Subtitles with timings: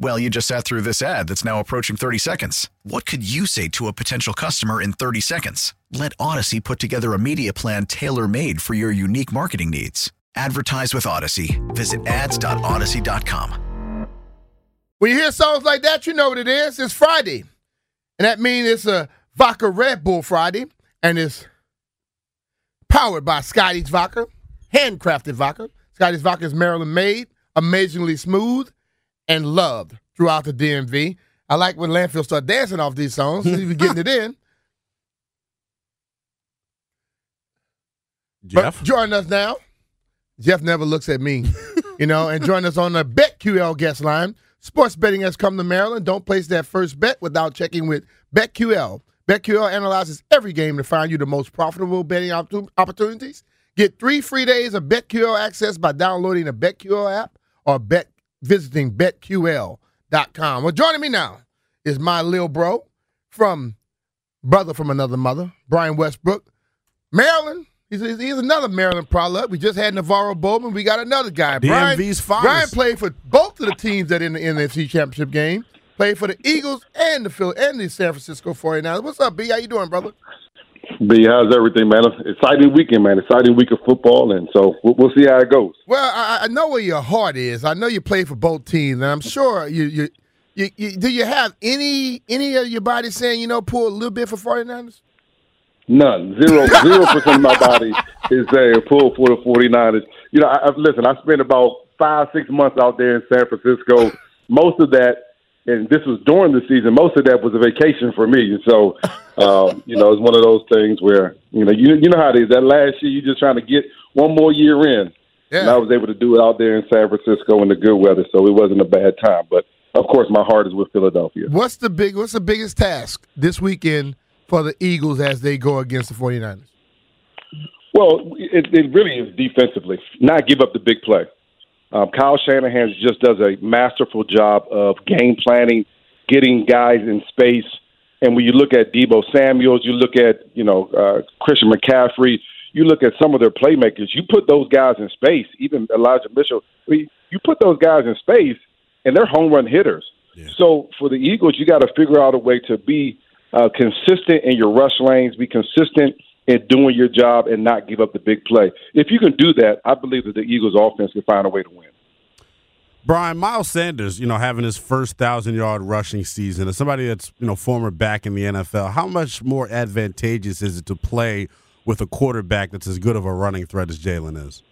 [0.00, 2.70] Well, you just sat through this ad that's now approaching 30 seconds.
[2.84, 5.74] What could you say to a potential customer in 30 seconds?
[5.90, 10.12] Let Odyssey put together a media plan tailor made for your unique marketing needs.
[10.36, 11.60] Advertise with Odyssey.
[11.70, 14.06] Visit ads.odyssey.com.
[15.00, 16.78] When you hear songs like that, you know what it is.
[16.78, 17.42] It's Friday.
[18.20, 20.66] And that means it's a Vodka Red Bull Friday.
[21.02, 21.44] And it's
[22.88, 24.28] powered by Scotty's Vodka,
[24.72, 25.70] handcrafted vodka.
[25.94, 28.70] Scotty's Vodka is Maryland made, amazingly smooth
[29.28, 31.16] and loved throughout the DMV.
[31.48, 33.44] I like when landfill start dancing off these songs.
[33.46, 34.36] He He's getting it in.
[38.46, 39.56] Jeff, But join us now.
[40.40, 41.44] Jeff never looks at me,
[41.98, 44.36] you know, and join us on the BetQL guest line.
[44.60, 46.06] Sports betting has come to Maryland.
[46.06, 49.00] Don't place that first bet without checking with BetQL.
[49.28, 53.42] BetQL analyzes every game to find you the most profitable betting opportu- opportunities.
[53.76, 58.08] Get three free days of BetQL access by downloading the BetQL app or bet
[58.42, 60.62] visiting betql.com.
[60.62, 61.40] Well, joining me now
[61.84, 62.84] is my lil bro
[63.30, 63.76] from
[64.42, 66.44] brother from another mother, Brian Westbrook.
[67.12, 67.66] Maryland.
[67.90, 69.48] He's, he's another Maryland product.
[69.48, 70.74] We just had NaVorro Bowman.
[70.74, 71.58] We got another guy.
[71.58, 72.44] Brian, DMV's finest.
[72.44, 75.64] Brian played for both of the teams that in the NFC Championship game.
[75.96, 79.02] Played for the Eagles and the Phil and the San Francisco 49ers.
[79.02, 79.48] What's up, B?
[79.48, 80.12] How you doing, brother?
[81.06, 82.02] B, how's everything, man?
[82.26, 83.18] Exciting weekend, man.
[83.18, 85.74] Exciting week of football, and so we'll, we'll see how it goes.
[85.86, 87.64] Well, I, I know where your heart is.
[87.64, 90.08] I know you play for both teams, and I'm sure you you,
[90.54, 91.08] you, you do.
[91.08, 94.36] You have any any of your body saying you know pull a little bit for
[94.36, 95.00] 49ers?
[95.88, 97.92] None, zero, zero percent of my body
[98.30, 100.02] is saying pull for the 49ers.
[100.32, 103.46] You know, I, I, listen, I spent about five, six months out there in San
[103.48, 104.10] Francisco.
[104.48, 105.27] Most of that,
[105.68, 106.94] and this was during the season.
[106.94, 108.56] Most of that was a vacation for me.
[108.56, 108.96] And so,
[109.36, 112.30] um, you know, it's one of those things where you know, you you know how
[112.30, 112.48] it is.
[112.48, 113.84] That last year, you're just trying to get
[114.14, 115.12] one more year in.
[115.50, 117.96] And I was able to do it out there in San Francisco in the good
[117.96, 119.44] weather, so it wasn't a bad time.
[119.48, 119.64] But
[119.94, 121.44] of course, my heart is with Philadelphia.
[121.48, 122.16] What's the big?
[122.16, 126.64] What's the biggest task this weekend for the Eagles as they go against the 49ers?
[127.94, 131.24] Well, it, it really is defensively, not give up the big play.
[131.92, 135.86] Um, Kyle Shanahan just does a masterful job of game planning,
[136.28, 137.64] getting guys in space.
[138.20, 142.38] And when you look at Deebo Samuels, you look at you know uh, Christian McCaffrey,
[142.72, 144.08] you look at some of their playmakers.
[144.12, 146.62] You put those guys in space, even Elijah Mitchell.
[146.86, 148.58] I mean, you put those guys in space,
[149.04, 150.04] and they're home run hitters.
[150.56, 153.18] So for the Eagles, you got to figure out a way to be
[153.52, 156.16] uh, consistent in your rush lanes, be consistent
[156.48, 158.72] in doing your job, and not give up the big play.
[158.94, 161.62] If you can do that, I believe that the Eagles' offense can find a way
[161.62, 161.88] to win.
[163.06, 167.32] Brian Miles Sanders, you know, having his first thousand yard rushing season, as somebody that's
[167.38, 171.48] you know former back in the NFL, how much more advantageous is it to play
[171.84, 174.62] with a quarterback that's as good of a running threat as Jalen is?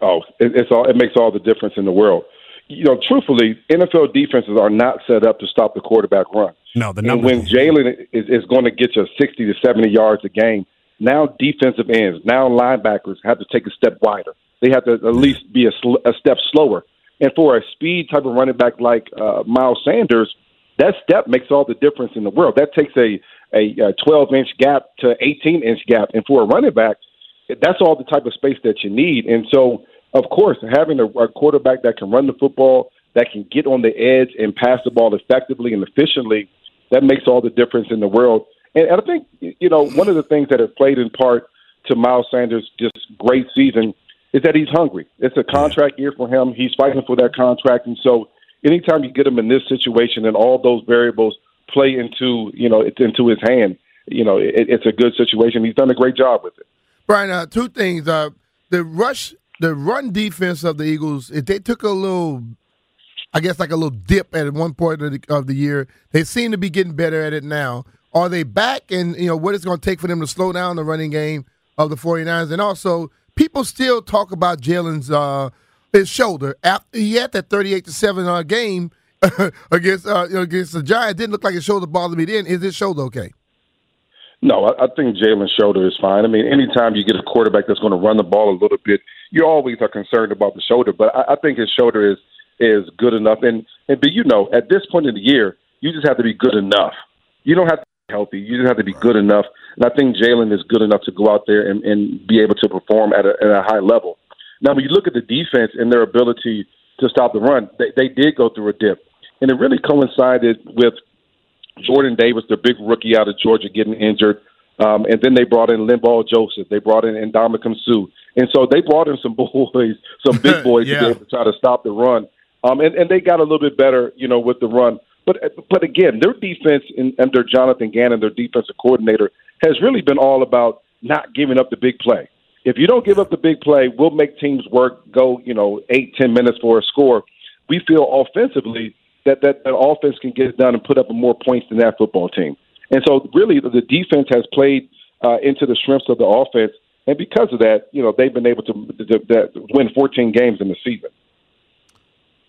[0.00, 0.88] Oh, it, it's all.
[0.88, 2.24] It makes all the difference in the world.
[2.68, 6.54] You know, truthfully, NFL defenses are not set up to stop the quarterback run.
[6.74, 10.24] No, the And when Jalen is, is going to get you 60 to 70 yards
[10.24, 10.64] a game,
[11.02, 14.32] now defensive ends, now linebackers have to take a step wider.
[14.60, 16.84] They have to at least be a, sl- a step slower.
[17.20, 20.34] And for a speed type of running back like uh, Miles Sanders,
[20.78, 22.54] that step makes all the difference in the world.
[22.56, 23.20] That takes a
[23.54, 26.96] a 12 inch gap to 18 inch gap, and for a running back,
[27.48, 29.26] that's all the type of space that you need.
[29.26, 33.46] And so, of course, having a, a quarterback that can run the football, that can
[33.50, 36.48] get on the edge and pass the ball effectively and efficiently,
[36.90, 38.46] that makes all the difference in the world.
[38.74, 41.48] And, and I think you know one of the things that has played in part
[41.86, 43.94] to Miles Sanders' just great season
[44.32, 45.06] is that he's hungry.
[45.18, 46.54] It's a contract year for him.
[46.54, 48.28] He's fighting for that contract, and so
[48.64, 51.36] anytime you get him in this situation and all those variables
[51.68, 55.64] play into you know it's into his hand, you know it, it's a good situation.
[55.64, 56.66] He's done a great job with it.
[57.06, 58.08] Brian, uh, two things.
[58.08, 58.30] Uh,
[58.70, 62.42] the rush, the run defense of the Eagles, if they took a little,
[63.34, 65.88] I guess, like a little dip at one point of the, of the year.
[66.12, 67.84] They seem to be getting better at it now.
[68.14, 68.90] Are they back?
[68.90, 71.10] And, you know, what it's going to take for them to slow down the running
[71.10, 71.46] game
[71.78, 72.52] of the 49ers?
[72.52, 75.50] And also, people still talk about Jalen's uh,
[75.92, 76.56] his shoulder.
[76.62, 78.90] After he had that 38 to 7 uh, game,
[79.70, 81.18] against uh, you know, against the Giants.
[81.18, 82.46] Didn't look like his shoulder bothered me then.
[82.46, 83.30] Is his shoulder okay?
[84.40, 86.24] No, I, I think Jalen's shoulder is fine.
[86.24, 88.78] I mean, anytime you get a quarterback that's going to run the ball a little
[88.84, 89.00] bit,
[89.30, 90.92] you always are concerned about the shoulder.
[90.92, 92.18] But I, I think his shoulder is
[92.58, 93.38] is good enough.
[93.42, 96.22] And and but you know, at this point in the year, you just have to
[96.22, 96.94] be good enough.
[97.44, 98.38] You don't have healthy.
[98.38, 99.46] You just have to be good enough.
[99.76, 102.54] And I think Jalen is good enough to go out there and, and be able
[102.56, 104.18] to perform at a, at a high level.
[104.60, 106.66] Now, when you look at the defense and their ability
[107.00, 109.02] to stop the run, they, they did go through a dip,
[109.40, 110.94] and it really coincided with
[111.84, 114.40] Jordan Davis, the big rookie out of Georgia, getting injured.
[114.78, 116.68] Um, and then they brought in Linval Joseph.
[116.68, 118.06] They brought in Ndamukong Suh.
[118.36, 119.94] And so they brought in some boys,
[120.24, 121.00] some big boys Yeah.
[121.00, 122.28] to be able to try to stop the run.
[122.64, 125.00] Um, and, and they got a little bit better, you know, with the run.
[125.24, 125.36] But
[125.70, 129.30] but again, their defense in, under Jonathan Gannon, their defensive coordinator,
[129.62, 132.28] has really been all about not giving up the big play.
[132.64, 135.80] If you don't give up the big play, we'll make teams work, go, you know,
[135.90, 137.24] eight, ten minutes for a score.
[137.68, 141.36] We feel offensively that that, that offense can get it done and put up more
[141.44, 142.56] points than that football team.
[142.90, 144.88] And so, really, the defense has played
[145.24, 146.72] uh, into the strengths of the offense,
[147.06, 150.60] and because of that, you know, they've been able to, to, to win 14 games
[150.60, 151.10] in the season.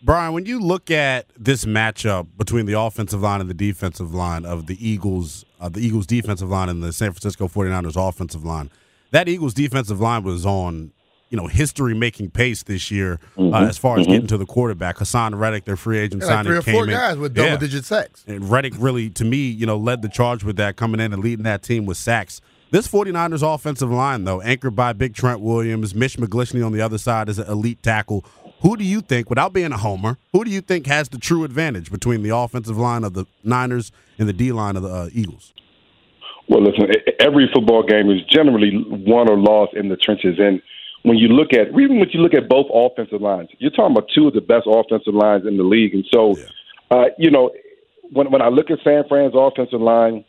[0.04, 4.46] Brian, when you look at this matchup between the offensive line and the defensive line
[4.46, 8.70] of the Eagles, uh, the Eagles defensive line and the San Francisco 49ers offensive line,
[9.12, 10.92] that Eagles defensive line was on,
[11.30, 14.98] you know, history making pace this year uh, as far as getting to the quarterback.
[14.98, 16.90] Haason Reddick, their free agent Yeah, like signing, three or came four in.
[16.90, 18.26] guys with double digit sacks.
[18.28, 21.24] And Reddick really, to me, you know, led the charge with that, coming in and
[21.24, 22.42] leading that team with sacks.
[22.72, 26.98] This 49ers offensive line, though, anchored by Big Trent Williams, Mitch McGlinchey on the other
[26.98, 28.26] side is an elite tackle.
[28.64, 31.44] Who do you think, without being a homer, who do you think has the true
[31.44, 35.10] advantage between the offensive line of the Niners and the D line of the uh,
[35.14, 35.54] Eagles?
[36.48, 36.90] Well, listen,
[37.20, 40.38] every football game is generally won or lost in the trenches.
[40.40, 40.62] And
[41.04, 44.10] when you look at, even when you look at both offensive lines, you're talking about
[44.16, 45.94] two of the best offensive lines in the league.
[45.94, 46.38] And so,
[46.90, 47.52] uh, you know,
[48.14, 50.24] when when I look at San Fran's offensive line,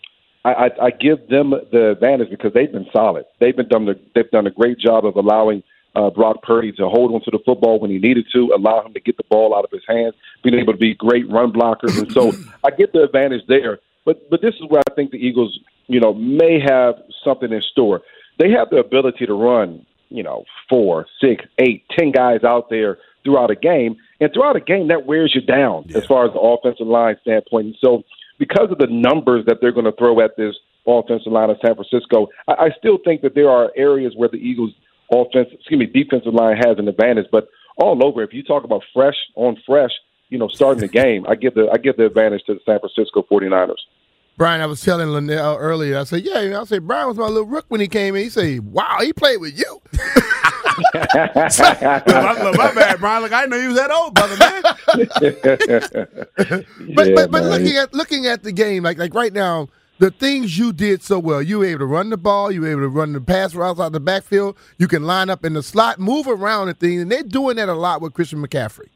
[0.44, 3.26] I, I, I give them the advantage because they've been solid.
[3.38, 3.86] They've been done.
[4.14, 5.62] They've done a great job of allowing
[5.94, 9.00] uh, Brock Purdy to hold onto the football when he needed to, allow him to
[9.00, 12.11] get the ball out of his hands, being able to be great run blockers, and
[12.12, 12.32] so
[12.64, 13.79] I get the advantage there.
[14.05, 17.62] But but this is where I think the Eagles, you know, may have something in
[17.70, 18.02] store.
[18.38, 22.99] They have the ability to run, you know, four, six, eight, ten guys out there
[23.23, 26.41] throughout a game, and throughout a game that wears you down as far as the
[26.41, 27.67] offensive line standpoint.
[27.67, 28.02] And so,
[28.38, 30.55] because of the numbers that they're going to throw at this
[30.87, 34.37] offensive line of San Francisco, I, I still think that there are areas where the
[34.37, 34.73] Eagles
[35.22, 37.26] offense, excuse me, defensive line has an advantage.
[37.31, 39.90] But all over, if you talk about fresh on fresh,
[40.28, 42.78] you know, starting the game, I give the I give the advantage to the San
[42.81, 43.75] Francisco 49ers.
[44.37, 45.99] Brian, I was telling Linnell earlier.
[45.99, 48.31] I said, "Yeah." I said, "Brian was my little rook when he came in." He
[48.31, 49.81] said, "Wow, he played with you."
[50.94, 53.22] my, look, my bad, Brian.
[53.22, 54.62] Look, I didn't know you was that old, brother, man.
[56.94, 57.50] But Yeah, but, but man.
[57.50, 59.69] looking at looking at the game, like like right now,
[59.99, 62.70] the things you did so well, you were able to run the ball, you were
[62.70, 65.62] able to run the pass routes out the backfield, you can line up in the
[65.62, 68.88] slot, move around and things, and they're doing that a lot with Christian McCaffrey.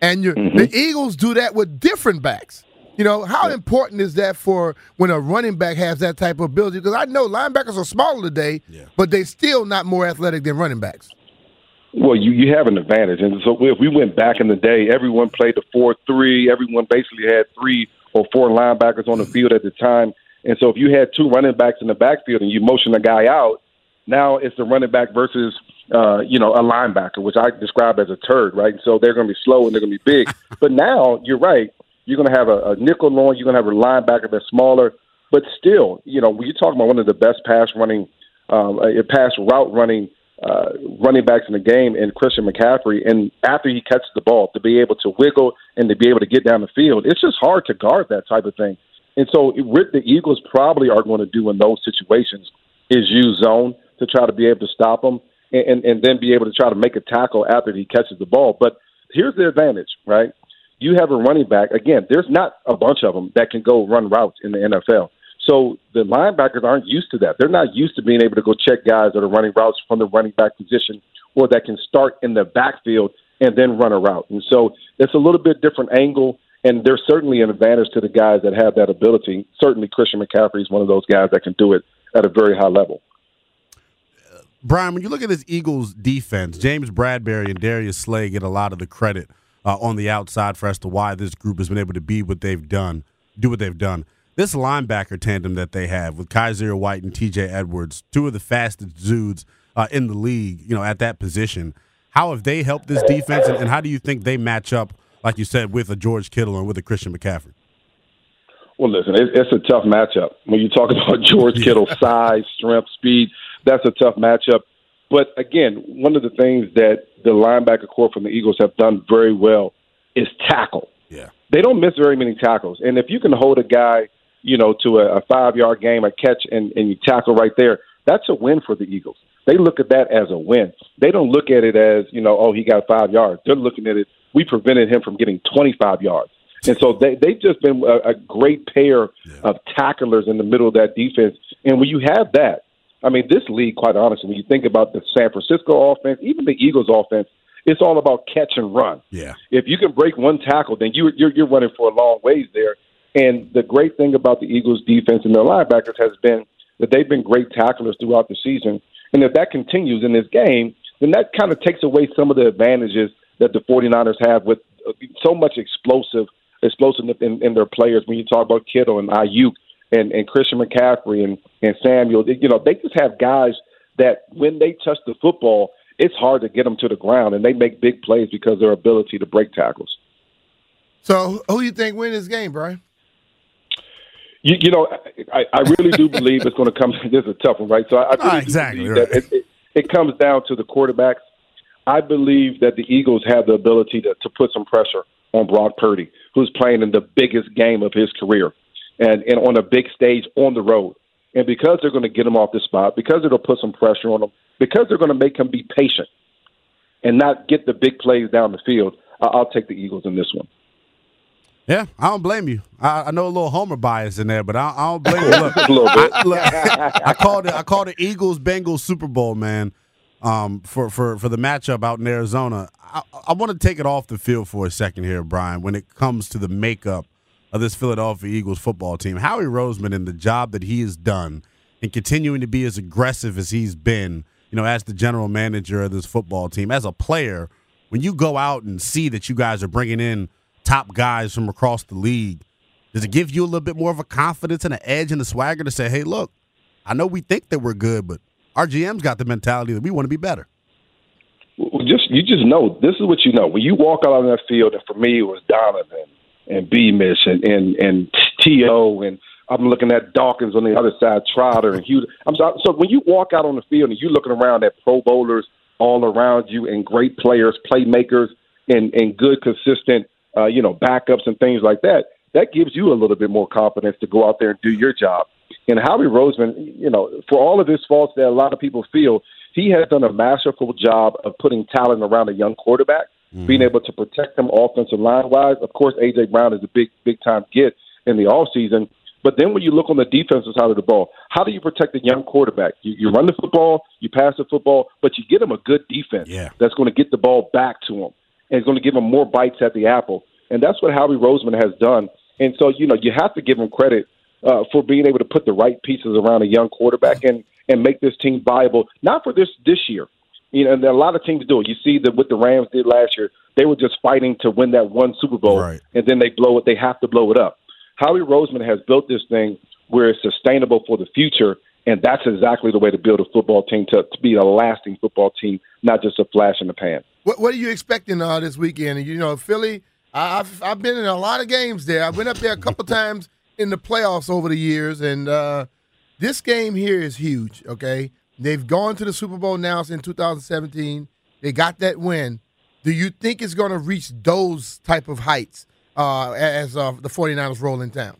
[0.00, 0.56] And you, Mm-hmm.
[0.58, 2.64] the Eagles do that with different backs.
[2.96, 6.44] You know, how important is that for when a running back has that type of
[6.50, 6.78] ability?
[6.80, 8.60] Because I know linebackers are smaller today,
[8.96, 11.08] but they're still not more athletic than running backs.
[11.94, 14.88] Well, you you have an advantage, and so if we went back in the day,
[14.90, 16.50] everyone played the four three.
[16.50, 20.12] Everyone basically had three or four linebackers on the field at the time,
[20.44, 23.00] and so if you had two running backs in the backfield and you motion a
[23.00, 23.62] guy out,
[24.06, 25.54] now it's the running back versus
[25.94, 28.72] uh, you know a linebacker, which I describe as a turd, right?
[28.72, 30.34] And so they're going to be slow and they're going to be big.
[30.60, 31.72] but now you're right.
[32.04, 33.36] You're going to have a, a nickel on.
[33.36, 34.94] You're going to have a linebacker that's smaller,
[35.30, 38.08] but still, you know, when you're talking about one of the best pass running,
[38.48, 40.08] um, a pass route running
[40.42, 40.70] uh,
[41.00, 43.08] running backs in the game and Christian McCaffrey.
[43.08, 46.18] And after he catches the ball, to be able to wiggle and to be able
[46.18, 48.76] to get down the field, it's just hard to guard that type of thing.
[49.16, 52.50] And so, what the Eagles probably are going to do in those situations
[52.90, 55.20] is use zone to try to be able to stop him
[55.52, 58.18] and, and, and then be able to try to make a tackle after he catches
[58.18, 58.56] the ball.
[58.58, 58.78] But
[59.12, 60.30] here's the advantage, right?
[60.78, 61.70] You have a running back.
[61.70, 65.10] Again, there's not a bunch of them that can go run routes in the NFL.
[65.46, 67.36] So the linebackers aren't used to that.
[67.38, 69.98] They're not used to being able to go check guys that are running routes from
[69.98, 71.02] the running back position
[71.34, 74.26] or that can start in the backfield and then run a route.
[74.30, 76.38] And so it's a little bit different angle.
[76.64, 79.46] And there's certainly an advantage to the guys that have that ability.
[79.60, 81.82] Certainly, Christian McCaffrey is one of those guys that can do it
[82.14, 83.02] at a very high level.
[84.62, 88.48] Brian, when you look at this Eagles defense, James Bradberry and Darius Slay get a
[88.48, 89.28] lot of the credit
[89.64, 92.22] uh, on the outside for as to why this group has been able to be
[92.22, 93.02] what they've done,
[93.38, 94.04] do what they've done.
[94.36, 97.48] This linebacker tandem that they have with Kyzir White and T.J.
[97.48, 101.74] Edwards, two of the fastest dudes uh, in the league, you know, at that position.
[102.10, 104.94] How have they helped this defense, and, and how do you think they match up
[105.22, 107.54] like you said, with a George Kittle and with a Christian McCaffrey?
[108.78, 110.30] Well, listen, it, it's a tough matchup.
[110.46, 113.28] When you talk about George Kittle's size, strength, speed,
[113.64, 114.60] that's a tough matchup.
[115.10, 119.04] But again, one of the things that the linebacker core from the Eagles have done
[119.08, 119.74] very well
[120.16, 120.88] is tackle.
[121.10, 121.28] Yeah.
[121.52, 122.80] They don't miss very many tackles.
[122.82, 124.08] And if you can hold a guy,
[124.40, 127.52] you know, to a, a five yard game, a catch, and, and you tackle right
[127.56, 129.16] there, that's a win for the Eagles.
[129.46, 130.72] They look at that as a win.
[131.00, 133.42] They don't look at it as, you know, oh, he got five yards.
[133.44, 136.30] They're looking at it, we prevented him from getting 25 yards.
[136.66, 139.08] And so they, they've just been a, a great pair
[139.42, 141.36] of tacklers in the middle of that defense.
[141.64, 142.64] And when you have that,
[143.02, 146.44] I mean, this league, quite honestly, when you think about the San Francisco offense, even
[146.44, 147.28] the Eagles offense,
[147.66, 149.02] it's all about catch and run.
[149.10, 149.34] Yeah.
[149.50, 152.46] If you can break one tackle, then you, you're you're running for a long ways
[152.54, 152.76] there.
[153.14, 156.44] And the great thing about the Eagles' defense and their linebackers has been
[156.78, 158.80] that they've been great tacklers throughout the season.
[159.12, 162.36] And if that continues in this game, then that kind of takes away some of
[162.36, 163.10] the advantages
[163.42, 164.92] that the 49ers have with uh,
[165.24, 166.26] so much explosive
[166.62, 168.04] explosiveness in, in their players.
[168.06, 169.52] When you talk about Kittle and Aiyuk
[169.90, 173.54] and, and Christian McCaffrey and, and Samuel, you know, they just have guys
[173.98, 177.44] that when they touch the football, it's hard to get them to the ground, and
[177.44, 179.90] they make big plays because of their ability to break tackles.
[181.02, 182.80] So, who do you think win this game, Brian?
[184.42, 184.88] You, you know,
[185.32, 186.92] I, I really do believe it's going to come.
[187.10, 187.84] This is a tough one, right?
[187.90, 189.08] So I, I really Ah, exactly, right.
[189.10, 191.22] it, it, it comes down to the quarterbacks.
[191.86, 195.76] I believe that the Eagles have the ability to, to put some pressure on Brock
[195.78, 198.52] Purdy, who's playing in the biggest game of his career,
[198.98, 200.94] and and on a big stage on the road.
[201.34, 204.08] And because they're going to get him off the spot, because it'll put some pressure
[204.08, 206.08] on him, because they're going to make him be patient
[207.02, 210.30] and not get the big plays down the field, I'll take the Eagles in this
[210.34, 210.46] one.
[211.66, 212.60] Yeah, I don't blame you.
[212.80, 215.30] I, I know a little Homer bias in there, but I, I don't blame you.
[215.40, 216.12] Look, a little bit.
[216.12, 216.38] I, look,
[217.06, 217.54] I called it.
[217.54, 219.72] I called it Eagles Bengals Super Bowl, man.
[220.22, 223.86] Um, for for for the matchup out in Arizona, I, I want to take it
[223.86, 225.62] off the field for a second here, Brian.
[225.62, 227.06] When it comes to the makeup
[227.52, 231.42] of this Philadelphia Eagles football team, Howie Roseman and the job that he has done
[231.82, 235.82] and continuing to be as aggressive as he's been, you know, as the general manager
[235.82, 237.50] of this football team, as a player,
[237.88, 240.28] when you go out and see that you guys are bringing in
[240.64, 242.42] top guys from across the league,
[242.92, 245.20] does it give you a little bit more of a confidence and an edge and
[245.20, 246.32] a swagger to say, hey, look,
[246.86, 248.20] I know we think that we're good, but
[248.56, 250.46] our GM's got the mentality that we want to be better.
[251.58, 253.46] Well, just you just know this is what you know.
[253.46, 256.06] When you walk out on that field, and for me it was Donovan
[256.46, 258.08] and Beamish and and and
[258.40, 259.02] T.O.
[259.02, 259.18] and
[259.48, 262.06] I'm looking at Dawkins on the other side, Trotter and Hugh.
[262.26, 264.72] I'm so, so when you walk out on the field and you're looking around at
[264.82, 265.46] Pro Bowlers
[265.78, 268.28] all around you and great players, playmakers,
[268.68, 270.06] and and good consistent
[270.36, 273.46] uh, you know backups and things like that, that gives you a little bit more
[273.46, 275.26] confidence to go out there and do your job.
[275.68, 278.84] And Howie Roseman, you know, for all of his faults that a lot of people
[278.92, 279.22] feel,
[279.54, 283.46] he has done a masterful job of putting talent around a young quarterback, mm-hmm.
[283.46, 285.56] being able to protect him offensive line wise.
[285.62, 287.76] Of course, AJ Brown is a big, big time get
[288.06, 288.88] in the off season.
[289.22, 291.60] But then when you look on the defensive side of the ball, how do you
[291.60, 292.74] protect a young quarterback?
[292.82, 295.82] You, you run the football, you pass the football, but you get him a good
[295.88, 296.48] defense Yeah.
[296.58, 298.10] that's going to get the ball back to him
[298.50, 300.24] and is going to give him more bites at the apple.
[300.50, 302.08] And that's what Howie Roseman has done.
[302.40, 304.06] And so, you know, you have to give him credit
[304.44, 307.82] uh, for being able to put the right pieces around a young quarterback and and
[307.82, 308.88] make this team viable.
[309.02, 310.06] Not for this this year,
[310.50, 310.72] you know.
[310.72, 311.68] And there are a lot of teams do it.
[311.68, 313.30] You see that what the Rams did last year.
[313.56, 315.80] They were just fighting to win that one Super Bowl, Right.
[315.94, 316.64] and then they blow it.
[316.64, 317.58] They have to blow it up.
[317.96, 319.58] Howie Roseman has built this thing
[319.88, 321.56] where it's sustainable for the future,
[321.86, 324.96] and that's exactly the way to build a football team to, to be a lasting
[325.02, 327.04] football team, not just a flash in the pan.
[327.24, 329.06] What, what are you expecting uh, this weekend?
[329.06, 329.82] You know, Philly.
[330.14, 332.04] I- I've I've been in a lot of games there.
[332.04, 333.28] I went up there a couple times
[333.62, 335.66] in the playoffs over the years, and uh,
[336.18, 337.62] this game here is huge.
[337.66, 341.08] Okay, they've gone to the Super Bowl now since 2017.
[341.40, 342.40] They got that win.
[342.82, 345.66] Do you think it's going to reach those type of heights
[345.96, 348.16] uh, as uh, the 49ers roll in town?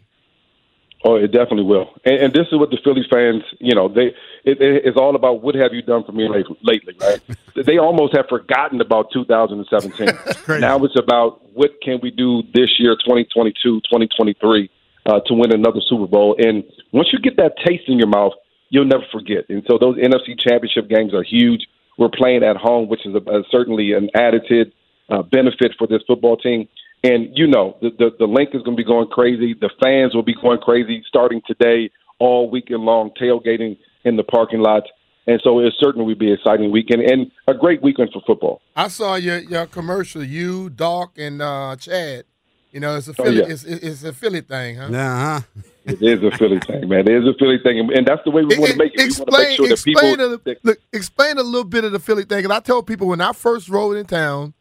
[1.05, 1.91] Oh, it definitely will.
[2.05, 5.17] And, and this is what the Phillies fans, you know, they it, it, it's all
[5.17, 7.21] about what have you done for me late, lately, right?
[7.67, 10.07] they almost have forgotten about 2017.
[10.61, 14.71] now it's about what can we do this year, 2022, 2023,
[15.06, 16.37] uh, to win another Super Bowl.
[16.38, 18.32] And once you get that taste in your mouth,
[18.71, 19.44] you'll never forget.
[19.49, 21.66] And so those NFC Championship games are huge.
[21.99, 24.73] We're playing at home, which is a, a, certainly an added
[25.11, 26.68] uh, benefit for this football team.
[27.04, 29.54] And you know, the, the the Linc is going to be going crazy.
[29.61, 31.90] The fans will be going crazy starting today,
[32.21, 34.87] all weekend long, tailgating in the parking lots.
[35.26, 38.62] And so it certainly will be an exciting weekend and a great weekend for football.
[38.75, 40.23] I saw your your commercial.
[40.23, 42.25] You, Doc, and uh, Chad.
[42.73, 43.37] You know, it's a Oh, Philly.
[43.38, 43.45] yeah.
[43.49, 44.88] it's, it's a Philly thing, huh?
[44.91, 45.62] Yeah, huh?
[45.85, 47.00] It is a Philly thing, man.
[47.07, 48.99] It is a Philly thing, and- and that's the way we want to make it.
[48.99, 50.35] We want to explain, make sure that explain people.
[50.52, 52.45] a, look, explain a little bit of the Philly thing.
[52.45, 54.55] And I tell people when I first rode in town,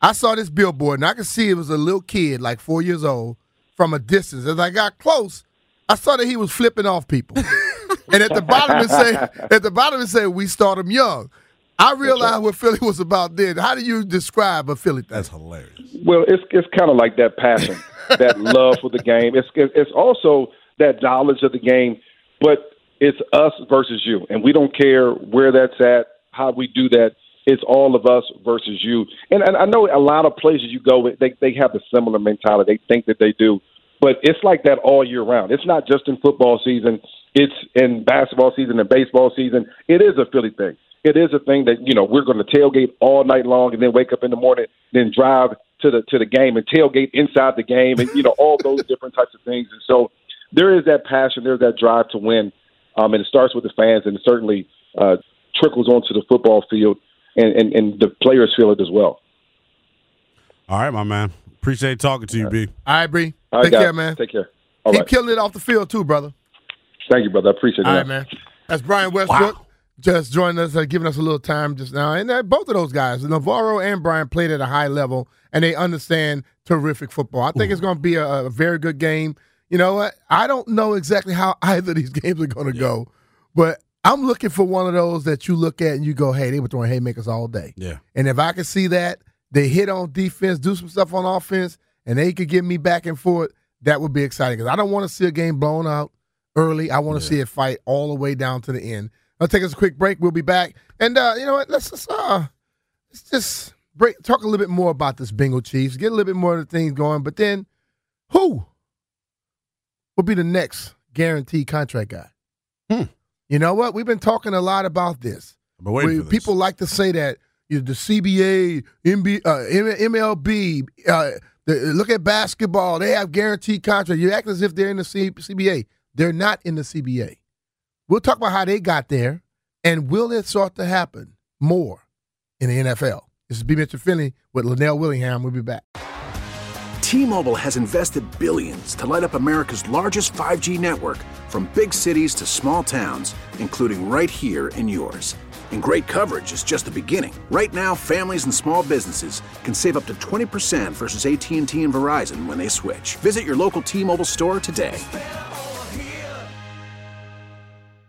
[0.00, 2.80] I saw this billboard, and I could see it was a little kid, like four
[2.80, 3.36] years old,
[3.76, 4.46] from a distance.
[4.46, 5.44] As I got close,
[5.88, 7.36] I saw that he was flipping off people.
[8.12, 9.14] and at the bottom it say,
[9.50, 11.30] at the bottom it said, "We start them young."
[11.78, 13.56] I realized what Philly was about then.
[13.56, 15.14] How do you describe a Philly thing?
[15.14, 15.78] That's hilarious.
[16.04, 17.76] Well, it's it's kind of like that passion,
[18.08, 19.36] that love for the game.
[19.36, 22.00] It's it's also that knowledge of the game,
[22.40, 26.88] but it's us versus you, and we don't care where that's at, how we do
[26.88, 27.12] that.
[27.46, 29.06] It's all of us versus you.
[29.30, 32.18] And, and I know a lot of places you go, they they have a similar
[32.18, 32.72] mentality.
[32.72, 33.60] They think that they do,
[34.00, 35.52] but it's like that all year round.
[35.52, 37.00] It's not just in football season.
[37.34, 39.66] It's in basketball season and baseball season.
[39.86, 42.44] It is a Philly thing it is a thing that you know we're going to
[42.44, 45.50] tailgate all night long and then wake up in the morning, then drive
[45.80, 48.82] to the to the game and tailgate inside the game, and you know all those
[48.84, 49.68] different types of things.
[49.70, 50.10] And so
[50.52, 52.52] there is that passion, there's that drive to win,
[52.96, 55.16] um, and it starts with the fans, and it certainly uh,
[55.60, 56.98] trickles onto the football field,
[57.36, 59.20] and, and and the players feel it as well.
[60.68, 61.32] All right, my man.
[61.60, 62.68] Appreciate talking to you, B.
[62.86, 63.34] All right, Bree.
[63.52, 63.80] All right, Take guys.
[63.82, 64.16] care, man.
[64.16, 64.48] Take care.
[64.84, 65.08] All Keep right.
[65.08, 66.32] killing it off the field too, brother.
[67.10, 67.48] Thank you, brother.
[67.48, 67.98] I appreciate All that.
[68.00, 68.26] right, man.
[68.68, 69.56] That's Brian Westbrook.
[70.00, 72.12] Just joining us, uh, giving us a little time just now.
[72.12, 75.64] And uh, both of those guys, NaVorro and Brian, played at a high level, and
[75.64, 77.42] they understand terrific football.
[77.42, 79.34] I think it's going to be a, a very good game.
[79.70, 80.14] You know what?
[80.30, 83.08] I don't know exactly how either of these games are going to go,
[83.54, 86.50] but I'm looking for one of those that you look at and you go, hey,
[86.50, 87.74] they were throwing haymakers all day.
[87.76, 87.98] Yeah.
[88.14, 89.18] And if I can see that,
[89.50, 93.06] they hit on defense, do some stuff on offense, and they could get me back
[93.06, 93.52] and forth,
[93.82, 94.58] that would be exciting.
[94.58, 96.12] Because I don't want to see a game blown out
[96.56, 96.90] early.
[96.90, 99.10] I want to see it fight all the way down to the end.
[99.40, 100.18] I'll take us a quick break.
[100.20, 100.74] We'll be back.
[101.00, 101.70] And uh, you know what?
[101.70, 102.46] Let's just uh
[103.10, 106.24] let's just break talk a little bit more about this Bengal Chiefs, get a little
[106.24, 107.66] bit more of the things going, but then
[108.30, 108.64] who
[110.16, 112.28] will be the next guaranteed contract guy?
[112.90, 113.02] Hmm.
[113.48, 113.94] You know what?
[113.94, 115.56] We've been talking a lot about this.
[116.06, 116.28] We- this.
[116.28, 119.58] People like to say that you know, the CBA, MB, uh,
[120.08, 121.30] MLB, uh,
[121.66, 122.98] the, look at basketball.
[122.98, 124.20] They have guaranteed contracts.
[124.22, 125.86] You act as if they're in the C- CBA.
[126.14, 127.36] They're not in the CBA.
[128.10, 129.42] We'll talk about how they got there,
[129.84, 132.04] and will it start to happen more
[132.58, 133.20] in the NFL?
[133.50, 133.76] This is B.
[133.76, 135.42] Mitchell Finley with Linnell Willingham.
[135.42, 135.84] We'll be back.
[137.02, 141.18] T-Mobile has invested billions to light up America's largest 5G network
[141.50, 145.36] from big cities to small towns, including right here in yours.
[145.70, 147.34] And great coverage is just the beginning.
[147.50, 152.46] Right now, families and small businesses can save up to 20% versus AT&T and Verizon
[152.46, 153.16] when they switch.
[153.16, 154.98] Visit your local T-Mobile store today.